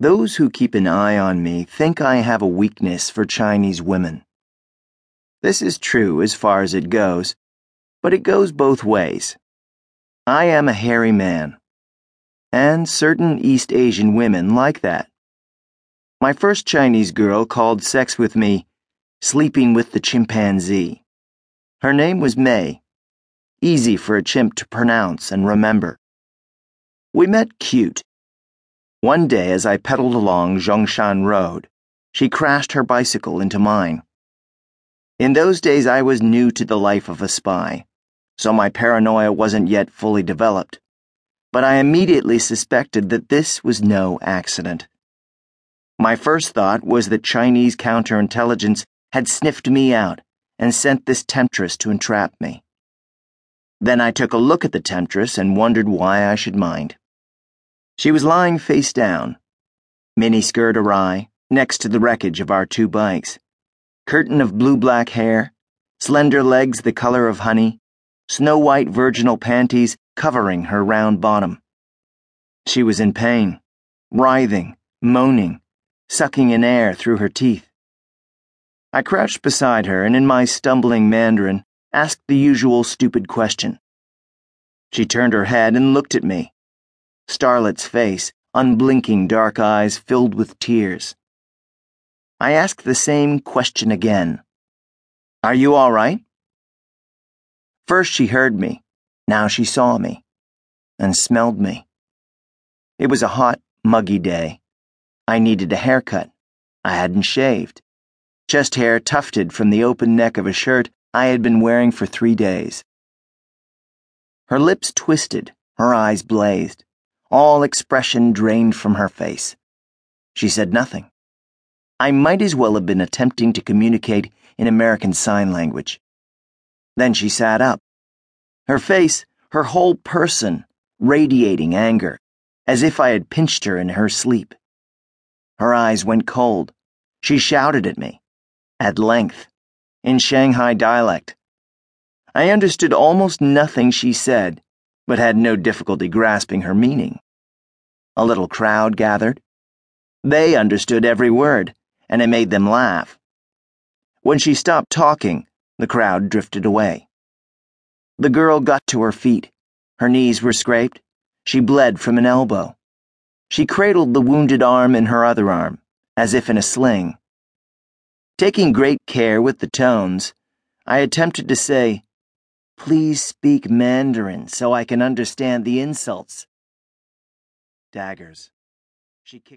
[0.00, 4.24] Those who keep an eye on me think I have a weakness for Chinese women.
[5.42, 7.34] This is true as far as it goes,
[8.00, 9.36] but it goes both ways.
[10.24, 11.58] I am a hairy man,
[12.52, 15.08] and certain East Asian women like that.
[16.20, 18.66] My first Chinese girl called sex with me
[19.20, 21.02] sleeping with the chimpanzee.
[21.80, 22.82] Her name was Mei,
[23.60, 25.98] easy for a chimp to pronounce and remember.
[27.12, 28.04] We met cute
[29.00, 31.68] one day, as I pedaled along Zhongshan Road,
[32.12, 34.02] she crashed her bicycle into mine.
[35.18, 37.86] In those days, I was new to the life of a spy,
[38.36, 40.80] so my paranoia wasn't yet fully developed.
[41.52, 44.88] But I immediately suspected that this was no accident.
[45.98, 50.20] My first thought was that Chinese counterintelligence had sniffed me out
[50.58, 52.62] and sent this temptress to entrap me.
[53.80, 56.96] Then I took a look at the temptress and wondered why I should mind.
[57.98, 59.38] She was lying face down,
[60.16, 63.40] mini skirt awry, next to the wreckage of our two bikes.
[64.06, 65.52] Curtain of blue black hair,
[65.98, 67.80] slender legs the color of honey,
[68.28, 71.60] snow white virginal panties covering her round bottom.
[72.68, 73.58] She was in pain,
[74.12, 75.60] writhing, moaning,
[76.08, 77.68] sucking in air through her teeth.
[78.92, 83.80] I crouched beside her and in my stumbling Mandarin asked the usual stupid question.
[84.92, 86.52] She turned her head and looked at me
[87.28, 91.14] Starlet's face, unblinking dark eyes filled with tears.
[92.40, 94.42] I asked the same question again.
[95.44, 96.20] Are you all right?
[97.86, 98.82] First she heard me,
[99.28, 100.24] now she saw me,
[100.98, 101.86] and smelled me.
[102.98, 104.60] It was a hot, muggy day.
[105.26, 106.30] I needed a haircut.
[106.82, 107.82] I hadn't shaved.
[108.48, 112.06] Chest hair tufted from the open neck of a shirt I had been wearing for
[112.06, 112.84] three days.
[114.46, 116.84] Her lips twisted, her eyes blazed
[117.30, 119.56] all expression drained from her face.
[120.34, 121.10] She said nothing.
[122.00, 126.00] I might as well have been attempting to communicate in American Sign Language.
[126.96, 127.80] Then she sat up.
[128.66, 130.64] Her face, her whole person,
[130.98, 132.18] radiating anger,
[132.66, 134.54] as if I had pinched her in her sleep.
[135.58, 136.72] Her eyes went cold.
[137.20, 138.20] She shouted at me,
[138.78, 139.48] at length,
[140.04, 141.34] in Shanghai dialect.
[142.34, 144.62] I understood almost nothing she said
[145.08, 147.18] but had no difficulty grasping her meaning.
[148.14, 149.40] A little crowd gathered.
[150.22, 151.74] They understood every word,
[152.10, 153.18] and it made them laugh.
[154.20, 155.46] When she stopped talking,
[155.78, 157.08] the crowd drifted away.
[158.18, 159.50] The girl got to her feet.
[159.98, 161.00] Her knees were scraped.
[161.44, 162.76] She bled from an elbow.
[163.50, 165.78] She cradled the wounded arm in her other arm,
[166.18, 167.16] as if in a sling.
[168.36, 170.34] Taking great care with the tones,
[170.86, 172.04] I attempted to say,
[172.78, 176.46] Please speak Mandarin so I can understand the insults.
[177.92, 178.50] Daggers.
[179.24, 179.56] She kicked.